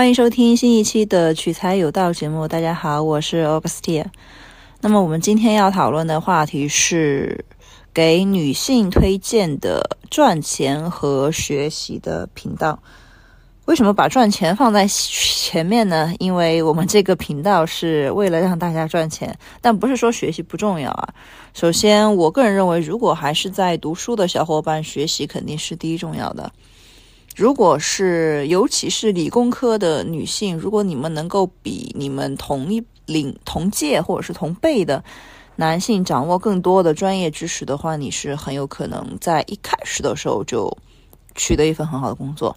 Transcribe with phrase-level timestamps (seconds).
[0.00, 2.48] 欢迎收听新一期的取财有道节目。
[2.48, 4.06] 大家好，我是 Augustia。
[4.80, 7.44] 那么我们今天要讨论的话题是
[7.92, 12.82] 给女性推荐的赚钱和学习的频道。
[13.66, 16.14] 为什么把赚钱放在前面呢？
[16.18, 21.12] 因为我们这个频道是为了让大家赚钱，但不是说学习不重要啊。
[21.52, 26.50] 首先，我个人认为，如果还是在读书的小伙伴，学习肯定是第一重要的。
[27.40, 35.02] 如果是，尤其是理工科的女性，如果你们能够比你们同一领同届或者是同辈的
[35.56, 40.70] 男性掌握更多的专业知识的话，你是很有可能在一开始的时候就
[41.34, 42.54] 取得一份很好的工作。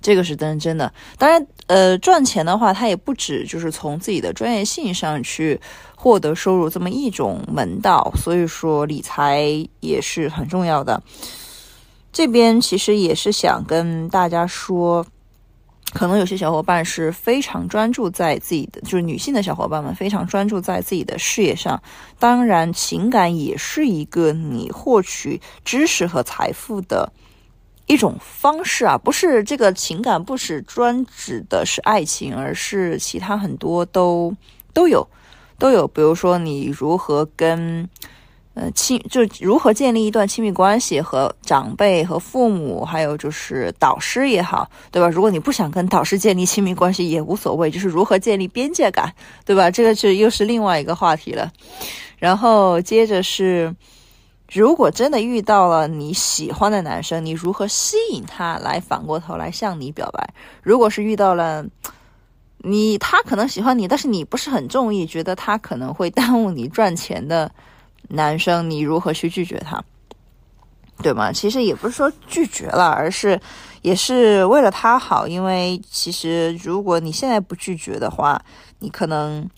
[0.00, 0.90] 这个是真真的。
[1.18, 5.60] 当然，呃，赚钱的话，它也不止就是从自己的专业性上去
[5.94, 8.10] 获得收入这么一种门道。
[8.16, 9.46] 所以说，理财
[9.80, 11.02] 也是很重要的。
[12.12, 15.04] 这边其实也是想跟大家说，
[15.94, 21.82] 可能有些小伙伴是非常专注在自己的，就是女性的小伙伴们非常专注在自己的事业上。
[22.18, 27.10] 当然，情感也是一个你获取知识和财富的
[27.86, 34.36] 一种方式啊，不是这个情感不是专指的是爱情，而是其他很多都
[34.74, 35.08] 都有
[35.58, 35.88] 都有。
[35.88, 37.88] 比如说，你如何跟。
[38.54, 45.08] 呃，亲，就是如何建立一段亲密关系，和长辈、和父母，还有就是导师也好，对吧？
[45.08, 49.10] 如果你不想跟导师建立亲密关系，也无所谓，就是如何建立边界感，
[49.46, 49.70] 对吧？
[49.70, 51.50] 这个是又是另外一个话题了。
[52.18, 53.74] 然后接着是，
[54.52, 60.28] 如果真的遇到了你喜欢的男生，你如何吸引他来反过头来向你表白？
[60.62, 61.64] 如果是遇到了
[62.58, 67.50] 你，他可能喜欢你，但是你不是很中意，觉得他可能会耽误你赚钱的。
[68.12, 69.82] 男生，你如何去拒绝他，
[71.02, 71.32] 对吗？
[71.32, 73.40] 其实也不是说拒绝了，而是
[73.80, 75.26] 也是为了他好。
[75.26, 78.40] 因为其实如果你现在不拒绝的话，
[78.80, 79.48] 你可能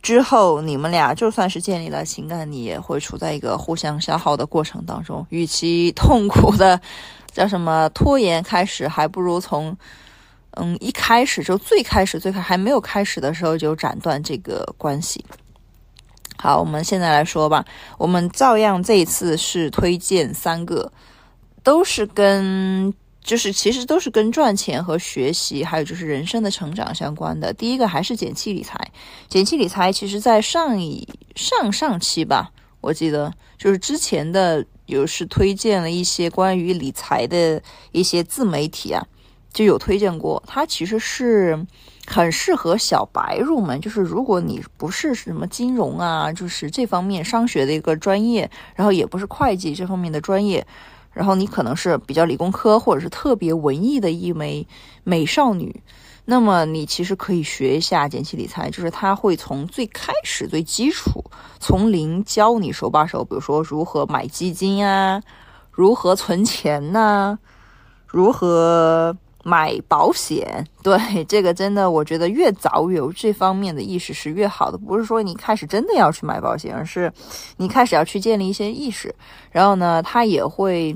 [0.00, 5.26] 之后你们俩就算是建立了情感，你也会处在一个互相消耗的过程当中。
[5.30, 6.80] 与其痛苦的
[7.32, 9.76] 叫什么拖延开始，还不如从
[10.52, 15.24] 嗯一开始就最开始最开还没有开始的时候就斩断这个关系。
[16.40, 17.64] 好，我们现在来说吧。
[17.98, 20.92] 我们照样这一次是推荐三个，
[21.64, 27.52] 都是跟就是其实都是跟赚钱和学习，还有就是人生的成长相关的。
[27.52, 28.78] 第一个还是减气理财。
[29.28, 32.50] 减气理财其实在上一上上期吧，
[32.80, 37.60] 我记得就是之前的有是推荐了一些关于理财的
[37.92, 39.04] 一些自媒体啊，
[39.52, 40.42] 就有推荐过。
[40.46, 41.66] 它其实是。
[42.10, 50.66] 很适合小白入门，就是如果你不是什么金融啊，就是这方面商学的一个专业，然后也不是会计这方面的专业，
[51.12, 54.66] 然后你可能是比较理工科或者是特别文艺的一枚
[55.04, 55.82] 美少女，
[56.24, 61.22] 那么你其实可以学一下简气理财，就是他会从最开始最基础，
[61.60, 65.22] 从零教你手把手，比如说如何买基金啊，
[65.70, 67.38] 如何存钱呐，
[68.06, 69.14] 如何。
[69.48, 74.76] 买保险， 对这个真的，我觉得越早有这方面的意识是越好的。
[74.76, 77.10] 不是说你开始真的要去买保险，而是
[77.56, 79.14] 你开始要去建立一些意识。
[79.50, 80.94] 然后呢，他也会，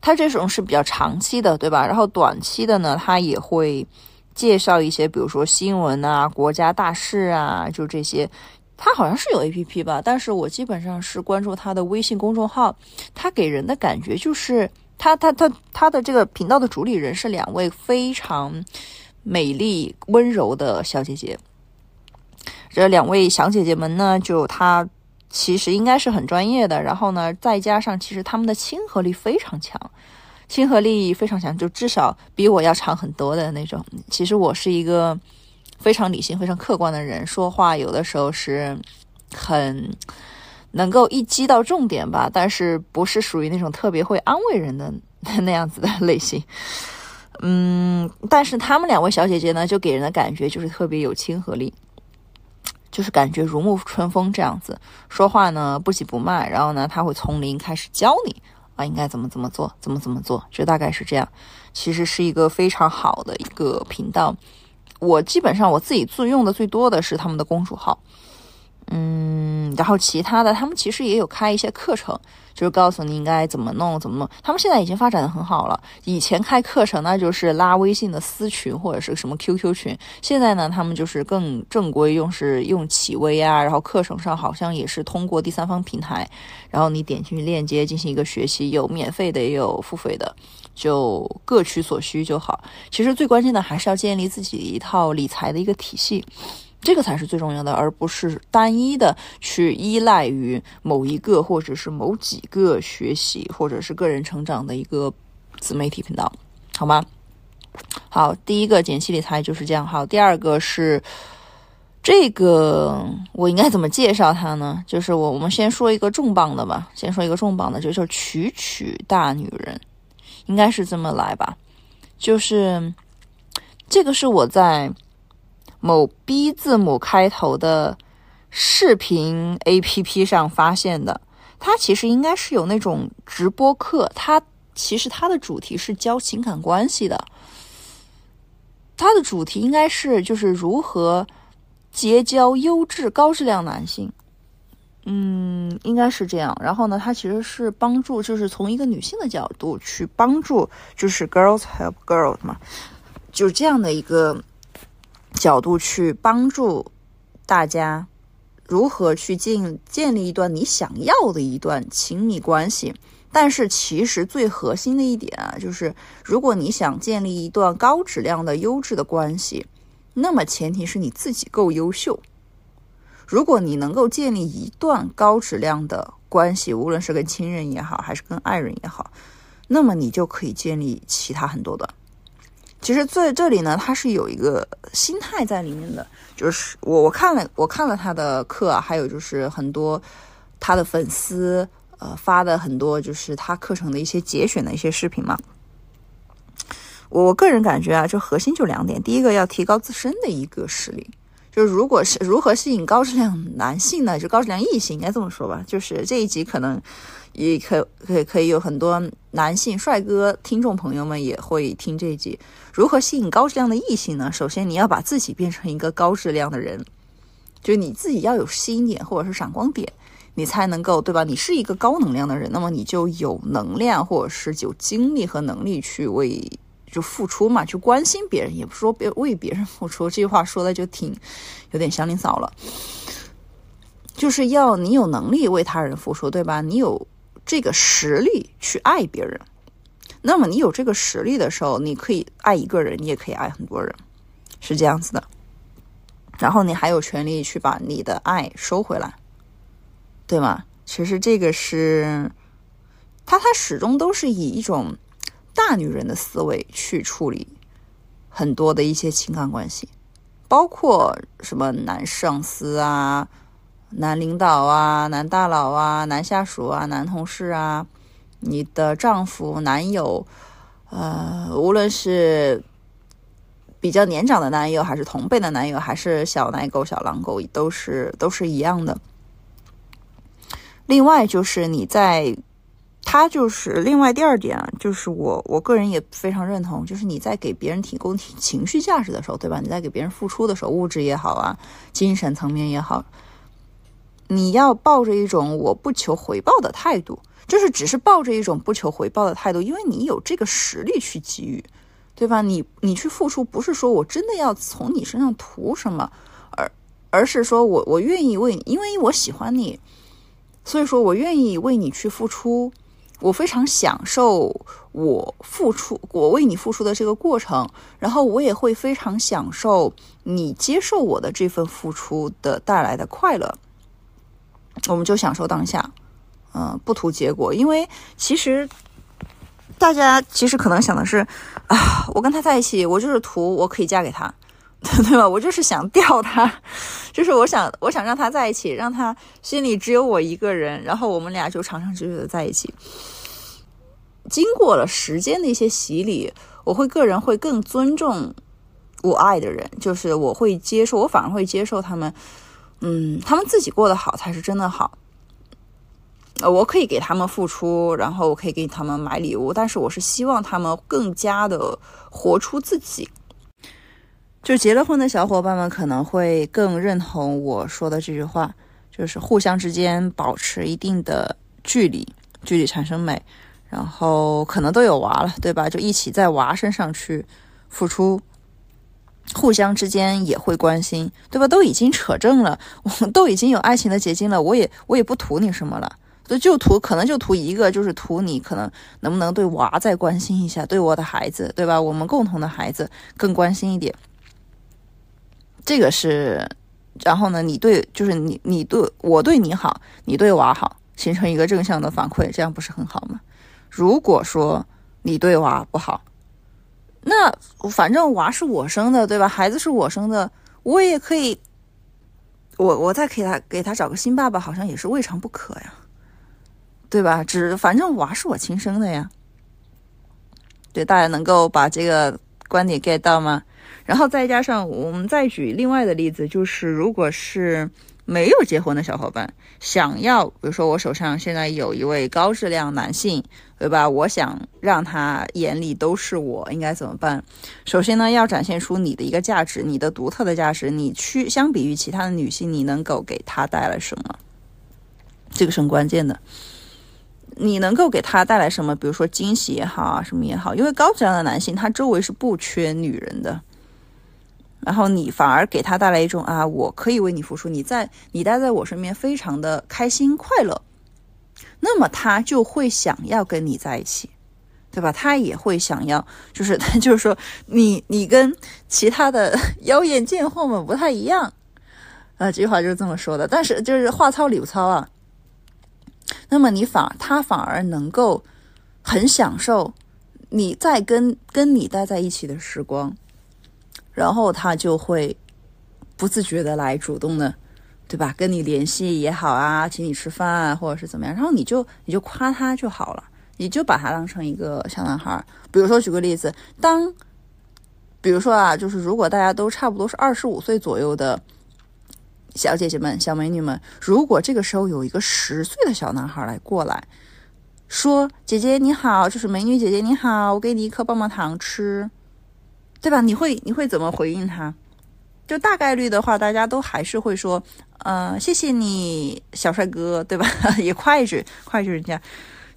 [0.00, 1.86] 他这种是比较长期的，对吧？
[1.86, 3.86] 然后短期的呢，他也会
[4.34, 8.26] 介绍一些，比如说新闻啊、国家大事啊，就这些。
[8.82, 12.74] 他好像是有 A P P 吧，但是我基本上是关注他的微信公众号，
[13.14, 14.70] 他给人的感觉就是。
[15.00, 18.62] 他他他他的这个频道的主理人是两位非常
[19.22, 21.38] 美丽温柔的小姐姐。
[22.68, 24.86] 这两位小姐姐们呢，就她
[25.30, 29.80] 其实应该是很专业的，然后呢，再加上其实他们的亲和力非常强，
[30.46, 33.82] 亲和力非常强，就至少比我要长很多的那种。
[34.10, 35.18] 其实我是一个
[35.78, 38.78] 非常理性、非常客观的人，说话有的时候是
[39.34, 39.90] 很。
[40.72, 44.92] 能够一击到重点吧，但是不是属于那种特别会安慰人的
[45.42, 46.42] 那样子的类型。
[47.42, 51.72] 嗯，但是他们两位小姐姐呢，就给人的感觉就是特别有亲和力，
[52.90, 54.78] 就是感觉如沐春风这样子，
[55.08, 58.42] 说话呢不急不慢，然后呢他会从零开始教你
[58.76, 61.26] 啊，应该怎么怎么做，怎么怎么做，就大概是这样。
[61.72, 64.36] 其实是一个非常好的一个频道，
[64.98, 67.98] 我基本上我自己最用的最多的是他们的公主号。
[68.90, 72.18] 嗯，然后其他的他们其实也有开一些课程。
[72.52, 74.28] 就是告诉你应该怎么弄，怎么弄。
[74.42, 75.80] 他们现在已经发展的很好了。
[76.04, 83.62] 以前开课程那就是拉微信的私群或者是什么 QQ 群，现在呢，他们就是更正规，用是用企微啊。
[83.62, 86.28] 然后课程上好像也是通过第三方平台，
[86.68, 90.36] 然后你点进去链接进行一个学习，有免费的也有付费的，
[90.74, 92.62] 就各取所需就好。
[92.90, 96.22] 其实最关键的还是要建立自己一套理财的一个体系。
[96.82, 105.12] 这个才是最重要的，而不是单一的去依赖于某一个或者是某几个学习或者是个人成长的一个
[105.58, 106.32] 自媒体频道，
[106.78, 107.04] 好吗？
[108.08, 109.86] 好，第一个简析理财就是这样。
[109.86, 111.02] 好，第二个是
[112.02, 114.82] 这个，我应该怎么介绍它呢？
[114.86, 119.78] 就是我我们先说一个重磅的吧，先说一个重磅的，就是曲曲大女人，
[120.46, 121.54] 应该是这么来吧？
[122.18, 122.92] 就是
[123.86, 124.90] 这个是我在。
[125.80, 127.96] 某 B 字母开头的
[128.50, 131.20] 视频 APP 上发现的，
[131.58, 134.42] 它其实应该是有那种直播课，它
[134.74, 137.24] 其实它的主题是教情感关系的，
[138.96, 141.26] 它的主题应该是就是如何
[141.90, 144.12] 结交优质高质量男性，
[145.06, 146.54] 嗯，应该是这样。
[146.60, 152.58] 然后呢，它其实是帮助，就是从一个女性的角度去帮助，就是 girls help girls 嘛，
[153.32, 154.42] 就是这样的一个。
[155.34, 156.90] 角度去帮助
[157.46, 158.06] 大家
[158.66, 162.94] 如何去建建立一段你想要的一段亲密关系，
[163.32, 165.94] 但是其实最核心的一点啊，就是
[166.24, 169.66] 如果你想建立一段高质量的优质的关系，
[170.14, 172.20] 那么前提是你自己够优秀。
[173.26, 179.12] 如果你能够建立一段高质量的关系，无论是跟亲人也好，还是跟爱人也好，
[179.68, 181.88] 那么你就可以建立其他很多的。
[182.80, 186.06] 其实在这里呢，他是有一个心态在里面的，
[186.36, 190.00] 就是我我看了我看了他的课，还有就是很多
[190.58, 191.68] 他的粉丝
[191.98, 195.38] 呃发的很多就是他课程的一些节选的一些视频嘛。
[197.10, 201.10] 我个人感觉啊，就核心就两点，第一个要提高自身的一个实力，
[201.54, 204.18] 就是如果是如何吸引高质量男性呢？
[204.18, 206.80] 就高质量异性应该这么说吧，就是这一集可能。
[207.32, 209.00] 也可可可以有很多
[209.30, 212.36] 男性帅哥听众朋友们也会听这一集。
[212.72, 214.32] 如何吸引高质量的异性呢？
[214.32, 216.84] 首先你要把自己变成一个高质量的人，
[217.62, 219.90] 就你自己要有吸引点或者是闪光点，
[220.34, 221.22] 你才能够对吧？
[221.22, 226.42] 你是一个高能量的人，那么你就有能量或者是有精力和能力去为
[226.90, 230.10] 就付出嘛，去关心别人，也不说别为别人付出。
[230.10, 231.14] 这句话说的就挺
[231.70, 232.52] 有点祥林嫂了，
[234.14, 236.60] 就是要你有能力为他人付出，对吧？
[236.60, 237.06] 你有。
[237.46, 239.40] 这个实力去爱别人，
[240.22, 243.92] 那么你有这个实力的时候，你可以爱一个人，你也可以爱很多人，
[244.60, 245.24] 是这样子的。
[246.38, 249.16] 然后你还有权利去把你的爱收回来，
[250.28, 250.64] 对吗？
[250.84, 252.30] 其实这个是
[253.26, 254.96] 他，他始终都是以一种
[255.54, 257.48] 大女人的思维去处理
[258.28, 259.88] 很多的一些情感关系，
[260.48, 263.28] 包括什么男上司啊。
[263.92, 267.84] 男领导啊，男大佬啊，男下属啊，男同事啊，
[268.38, 270.24] 你的丈夫、男友，
[270.90, 272.62] 呃，无论是
[273.80, 278.96] 比较年长的男友，还是同辈的男友，还是小奶狗、小狼狗，都是都是一样的。
[280.86, 282.36] 另外就是你在，
[283.02, 289.60] 他就是另外第二点，就是我我个人也非常认同，就是你在给别人提供情绪价值的时候，对吧？
[289.60, 291.58] 你在给别人付出的时候，物质也好啊，
[291.92, 293.04] 精神层面也好。
[294.28, 297.18] 你要抱着一种我不求回报的态度，
[297.48, 301.64] 就是只是抱着一种不求回报的态度，因为你有这个实力去给予，
[302.14, 302.40] 对吧？
[302.42, 306.12] 你你去付出，不是说我真的要从你身上图什么，
[306.50, 306.70] 而
[307.10, 309.80] 而是说我我愿意为，因为我喜欢你，
[310.64, 312.72] 所以说我愿意为你去付出，
[313.20, 314.54] 我非常享受
[314.92, 319.92] 我付出，我为你付出的这个过程，然后我也会非常享受
[320.24, 323.54] 你接受我的这份付出的带来的快乐。
[324.88, 325.90] 我们就享受当下，
[326.54, 327.86] 嗯，不图结果，因为
[328.16, 328.66] 其实
[329.78, 331.18] 大家其实可能想的是
[331.66, 334.32] 啊，我跟他在一起，我就是图我可以嫁给他，
[335.04, 335.28] 对吧？
[335.28, 336.50] 我就是想吊他，
[337.12, 342.72] 就是我想我想让他在一起，让他心里只有我一个人，然后我们俩就长长久久的在一起。
[344.30, 346.32] 经过了时间的一些洗礼，
[346.64, 348.34] 我会个人会更尊重
[349.02, 352.12] 我爱的人，就是我会接受，我反而会接受他们。
[352.80, 354.96] 嗯，他们自己过得好才是真的好。
[356.42, 361.78] 我可以给他们付出，然后我可以给他们买礼物，但是我是希望他们更加的
[362.10, 363.06] 活出自己。
[364.42, 368.54] 就结了婚的小伙伴们可能会更认同我说的这句话，
[368.90, 372.06] 就是互相之间保持一定的距离，
[372.42, 373.20] 距离产生美，
[373.68, 375.68] 然后可能都有娃了，对吧？
[375.68, 377.24] 就一起在娃身上去
[377.68, 378.18] 付出，
[379.34, 381.46] 互相之间也会关心，对吧？
[381.46, 385.98] 都已经扯正了，我 们都已经有爱情的结晶了，我也我也不图你什么了。
[386.40, 388.70] 就图可能就图一个，就是图你可能
[389.00, 391.80] 能不能对娃再关心一下，对我的孩子，对吧？
[391.80, 393.92] 我们共同的孩子更关心一点。
[395.64, 396.48] 这个是，
[397.04, 403.20] 然后呢，你对就是你你对我对你好，你对娃好，形成一个正向的反馈，这样不是很好吗？
[403.68, 404.66] 如果说
[405.02, 406.02] 你对娃不好，
[407.02, 407.30] 那
[407.70, 409.28] 反正娃是我生的，对吧？
[409.28, 410.30] 孩子是我生的，
[410.62, 411.40] 我也可以，
[412.56, 415.72] 我我再给他给他找个新爸爸，好像也是未尝不可呀。
[416.88, 417.22] 对吧？
[417.22, 419.08] 只反正娃是我亲生的呀。
[420.72, 423.42] 对，大家能够把这个观点 get 到吗？
[423.90, 427.68] 然后再加上我们再举另外的例子，就是如果是
[428.04, 433.20] 没有结婚的小伙伴，想要，比如说我手上现在有一位高质量男性，
[433.58, 433.88] 对吧？
[433.88, 437.20] 我想让他眼里都是我，应该怎么办？
[437.64, 444.14] 首先呢，要展现出你的一个价值，你的独特的价值，你去相比于其他的女性，你能够给他带来什么？
[445.32, 446.16] 这个是很关键的。
[447.34, 448.76] 你能够给他带来什么？
[448.76, 450.54] 比如说惊喜也好啊，什么也好。
[450.54, 453.40] 因为高质量的男性，他周围是不缺女人的。
[454.60, 460.62] 然后你反而给他带来一种啊，我可以为你付出，你在你待在我身边，非常的开心快乐。
[461.60, 464.10] 那么他就会想要跟你在一起，
[464.70, 464.92] 对吧？
[464.92, 468.34] 他也会想要，就是他 就是说，你你跟
[468.68, 471.32] 其他的妖艳贱货们不太一样
[472.18, 472.30] 啊。
[472.30, 473.26] 这句话就是这么说的。
[473.26, 474.88] 但是就是话糙理不糙啊。
[476.28, 478.22] 那么你反他反而能够
[478.82, 479.72] 很享受
[480.28, 482.94] 你在跟跟你待在一起的时光，
[483.92, 485.16] 然后他就会
[485.96, 487.34] 不自觉的来主动的，
[487.88, 488.14] 对吧？
[488.16, 493.04] 跟你联系也好啊，请你吃饭啊，或者是怎么样，然后你就你就夸他就好了，
[493.36, 495.24] 你就把他当成一个小男孩。
[495.50, 496.92] 比如说举个例子，当
[498.00, 501.20] 比如说啊，就是如果大家都差不多是二十五岁左右的。
[502.36, 506.80] 小姐姐们、小美女们，如果这个时候有一个十岁的小男孩来过来，
[507.66, 511.90] 说：“姐姐你好，就是美女姐姐你好，我给你一颗棒棒糖吃，
[512.80, 514.54] 对吧？”你会你会怎么回应他？
[515.26, 517.40] 就大概率的话，大家都还是会说
[517.84, 520.26] ：“呃，谢谢你，小帅哥，对吧？”
[520.58, 522.00] 也夸一句，夸一句人家，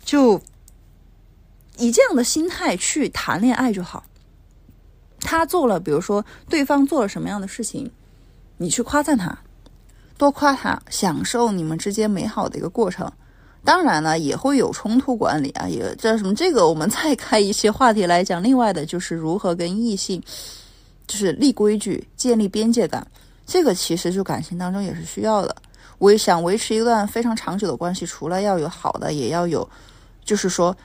[0.04, 0.42] 就
[1.78, 4.04] 以这样的心态去谈恋爱就好。
[5.20, 7.92] 他做了，比如说对方做了什么样的事情，
[8.58, 9.38] 你去夸赞他。
[10.18, 13.12] 多夸他，享受你们之间美好的一个过程。
[13.66, 16.36] 当然呢，也会有冲突管理啊，也叫什么？
[16.36, 18.44] 这个我们再开一些话题来讲。
[18.44, 20.22] 另外的就是如何跟异性，
[21.08, 23.06] 就是立规矩、建立边界感。
[23.46, 25.56] 这个其实就感情当中也是需要的。
[25.98, 29.68] 我也想维持一段非常长久的关系，除了要有好的，也要有，
[30.26, 30.76] 就是说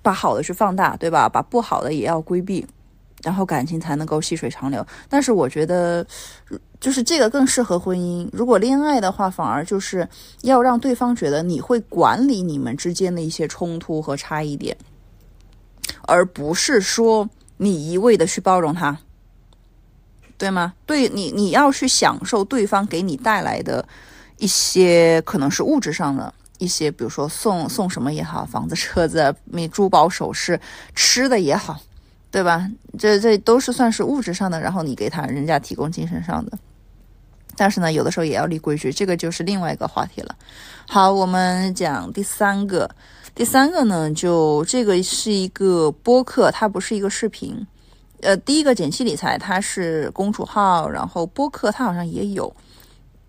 [0.00, 1.28] 把好的去放大，对吧？
[1.28, 2.66] 把不好的也要规避。
[3.22, 6.06] 然后感情才能够细水长流，但是我觉得，
[6.78, 8.28] 就是这个更适合婚姻。
[8.32, 10.06] 如果恋爱的话，反而就是
[10.42, 14.76] 要让对方觉得你会管理你们之间的一些冲突和差异点，
[16.02, 18.98] 而不是说你一味的去包容他，
[20.36, 20.74] 对吗？
[20.84, 23.88] 对你，你要去享受对方给你带来的
[24.36, 29.34] 一些可能是物质上的一些，比如说送送什么也好，房子、车子、
[29.72, 30.60] 珠宝首饰、
[30.94, 31.80] 吃的也好。
[32.36, 32.70] 对吧？
[32.98, 36.58] 这这都是算是物质上的，然后你给他人家提供精神上的。
[37.56, 40.36] 但是呢，有的时候也要立规矩，这个就是另外一个话题了。
[40.86, 42.90] 好，我们讲第三个。
[43.34, 47.66] 第三个呢，就这个是一个播客，它不是一个视频。
[48.20, 52.54] 呃，第一个简七理财它是公主号，然后播客它好像也有，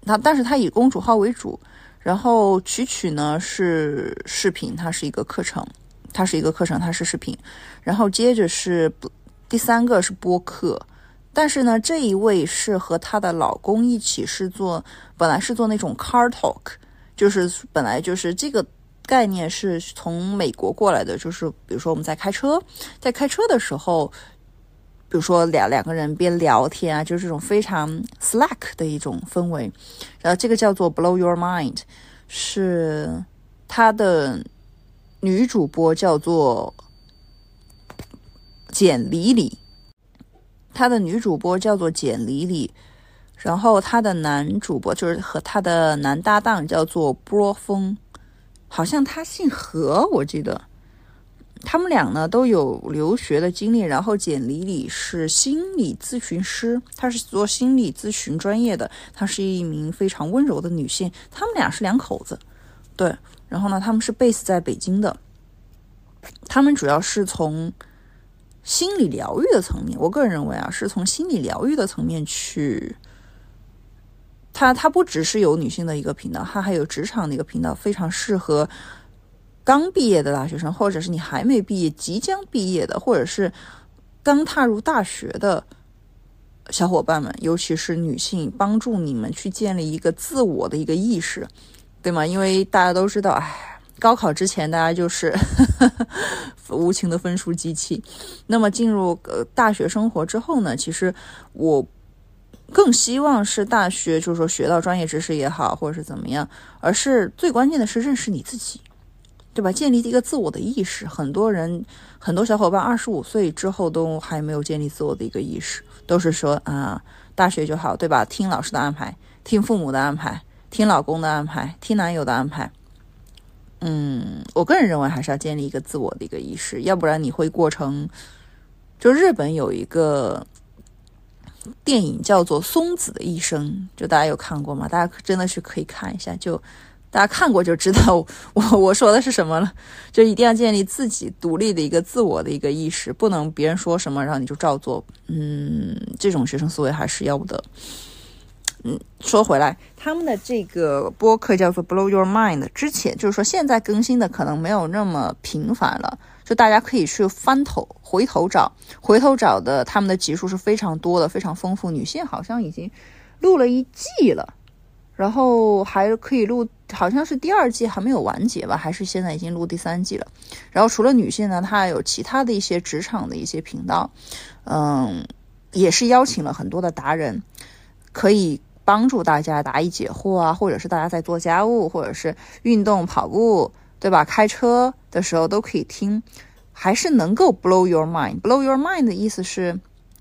[0.06, 1.58] 它但是它以公主号为主，
[2.02, 5.66] 然后曲曲呢是视频，它是一个课程。
[6.14, 7.38] 它是一个课程，它是视频，
[7.82, 8.92] 然后接着是
[9.48, 10.80] 第三个是播客，
[11.34, 14.84] 但是呢，这一位是和她的老公一起是做，
[15.18, 16.62] 本来是做那种 car talk，
[17.16, 18.66] 就是本来就是这个
[19.06, 22.62] 概念是从美国过来的，就是比如说我们在开车，
[23.00, 24.12] 在开车的时候，
[25.08, 27.90] 比如说两两个人边聊天啊，就是这种非常
[28.22, 29.72] slack 的一种氛围，
[30.22, 31.78] 然后这个叫做 blow your mind，
[32.28, 33.24] 是
[33.68, 34.44] 他的。
[35.20, 36.74] 女主播叫做
[38.70, 39.58] 简里里，
[40.74, 42.72] 她的女主播叫做简里里，
[43.36, 47.98] 然后她的男主播就是和她的男搭档叫做波峰，
[48.68, 50.62] 好像他姓何，我记得
[51.64, 61.12] 他们俩呢都有留学的经历，然后简里里是心理咨询师，她是做心理咨询专业的，她是一名非常温柔的女性。
[61.32, 62.38] 他们俩是两口子，
[62.98, 63.16] 对，
[63.48, 65.16] 然后呢，他们是 base 在北京的，
[66.48, 67.72] 他们主要是从
[68.64, 72.96] 心理疗愈的层面，我个人认为啊，是从心理疗愈的层面去，
[74.52, 78.68] 他他不只是有女性的一个频道，他还有职场的一个频道，非常适合。
[79.64, 83.52] 刚毕业的大学生，或者是你还没毕业、即将毕业的，或者是
[84.24, 85.62] 刚踏入大学的
[86.70, 91.46] 小伙伴们，尤其是女性，帮助你们去建立一个自我的一个意识，
[92.08, 92.26] 对吗？
[92.26, 95.38] 因为大家都知道，哎，高考之前大家就是
[96.72, 98.02] 无情的分数机器。
[98.46, 101.14] 那么进入呃大学生活之后呢，其实
[101.52, 101.86] 我
[102.72, 106.48] 更希望是大学，就是说学到专业知识也好，或者是怎么样，
[106.80, 108.80] 而是最关键的是认识你自己。
[109.54, 109.70] 对吧？
[109.70, 111.84] 建立一个自我的意识，很多人，
[112.20, 117.04] 很多小伙伴二十五岁之后都还没有建立自我的一个意识，都是说啊，
[117.36, 118.24] 大学就好，对吧？
[118.24, 122.72] 听老师的安排，听父母的安排，听老公的安排，听男友的安排。
[123.80, 128.10] 嗯，我个人认为还是要建立一个自我的一个意识，要不然你会过成，
[129.00, 130.46] 就日本有一个
[131.84, 133.68] 电影叫做《松子的一生》，
[134.00, 134.88] 就大家有看过吗？
[134.88, 136.62] 大家真的是可以看一下，就。
[137.10, 138.16] 大家看过就知道
[138.54, 139.74] 我我说的是什么了，
[140.12, 145.04] 就一定要建立自己独立的一个自我的一个意识，不能别人说什么然后你就照做。
[145.28, 147.64] 嗯，这种学生思维还是要不得。
[148.88, 161.92] 嗯，说回来，他们的这个播客叫做 Blow Your Mind，之前就是说现在更新的可能没有那么频繁了，就大家可以去翻头回头找，回头找的他们的集数是非常多的，非常丰富。
[161.92, 162.90] 女性好像已经
[163.42, 164.54] 录了一季了。
[165.18, 170.28] 然后还可以录，好像是第二季还没有完结吧，还是现在已经录第三季了。
[170.72, 174.12] 然后除了女性呢，它还有其他的一些职场的一些频道，
[174.66, 175.28] 嗯，
[175.72, 177.42] 也是邀请了很多的达人，
[178.12, 184.24] 可以帮助大家答疑解惑啊，或者是大家在做家务，或者是运动跑步，对吧？
[184.24, 186.24] 开车的时候都可以听，
[186.72, 188.40] 还是能够 blow your mind。
[188.40, 189.78] blow your mind 的意思是，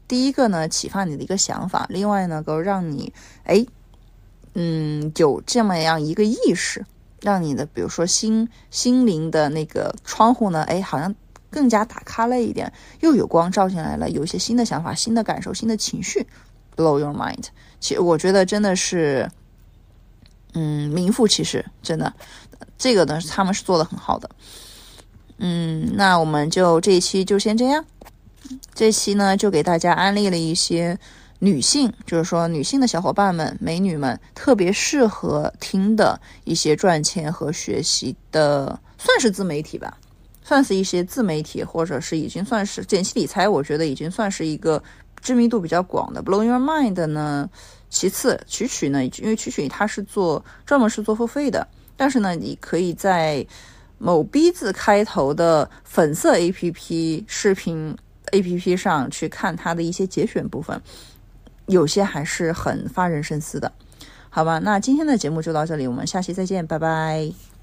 [0.08, 3.12] 第一个呢，启发你的一个想法，另外呢，够让你
[3.44, 3.64] 哎。
[4.58, 6.84] 嗯，有这么样一个意识，
[7.20, 11.14] 让你的，比如说心心灵的那个窗户呢，哎，好像
[11.50, 16.26] 更加打开了一点，又有光照进来了，有一些新的想法、新的感受、新的情绪
[16.76, 17.44] ，blow your mind。
[17.80, 19.28] 其实我觉得真的是，
[20.54, 22.12] 嗯，名副其实，真的，
[22.76, 24.30] 这个呢，他们是做的很好的。
[25.38, 27.84] 嗯，那我们就这一期就先这样，
[28.74, 30.98] 这期呢就给大家安利了一些。
[31.38, 39.98] 女性，就是说女性的小伙伴们、美女们，特别适合听的一些赚钱和学习的，算是自媒体吧，
[40.42, 44.82] 算是一些自媒体，或者是已经算是简析理财，我觉得已经算是一个
[45.26, 46.22] 知名度比较广的。
[46.22, 47.50] Blow Your Mind 呢，
[47.90, 53.44] 其次曲曲呢，因为曲曲它是做专门是做付费的，但是呢，你可以在
[53.98, 57.96] 某 B 字开头的粉色 APP 视频
[58.30, 60.80] APP 上去看它的一些节选部分。
[61.66, 63.72] 有些还是很发人深思的，
[64.30, 64.60] 好吧？
[64.60, 67.55] 那今天的节目就到这里，我们下期再见，拜拜。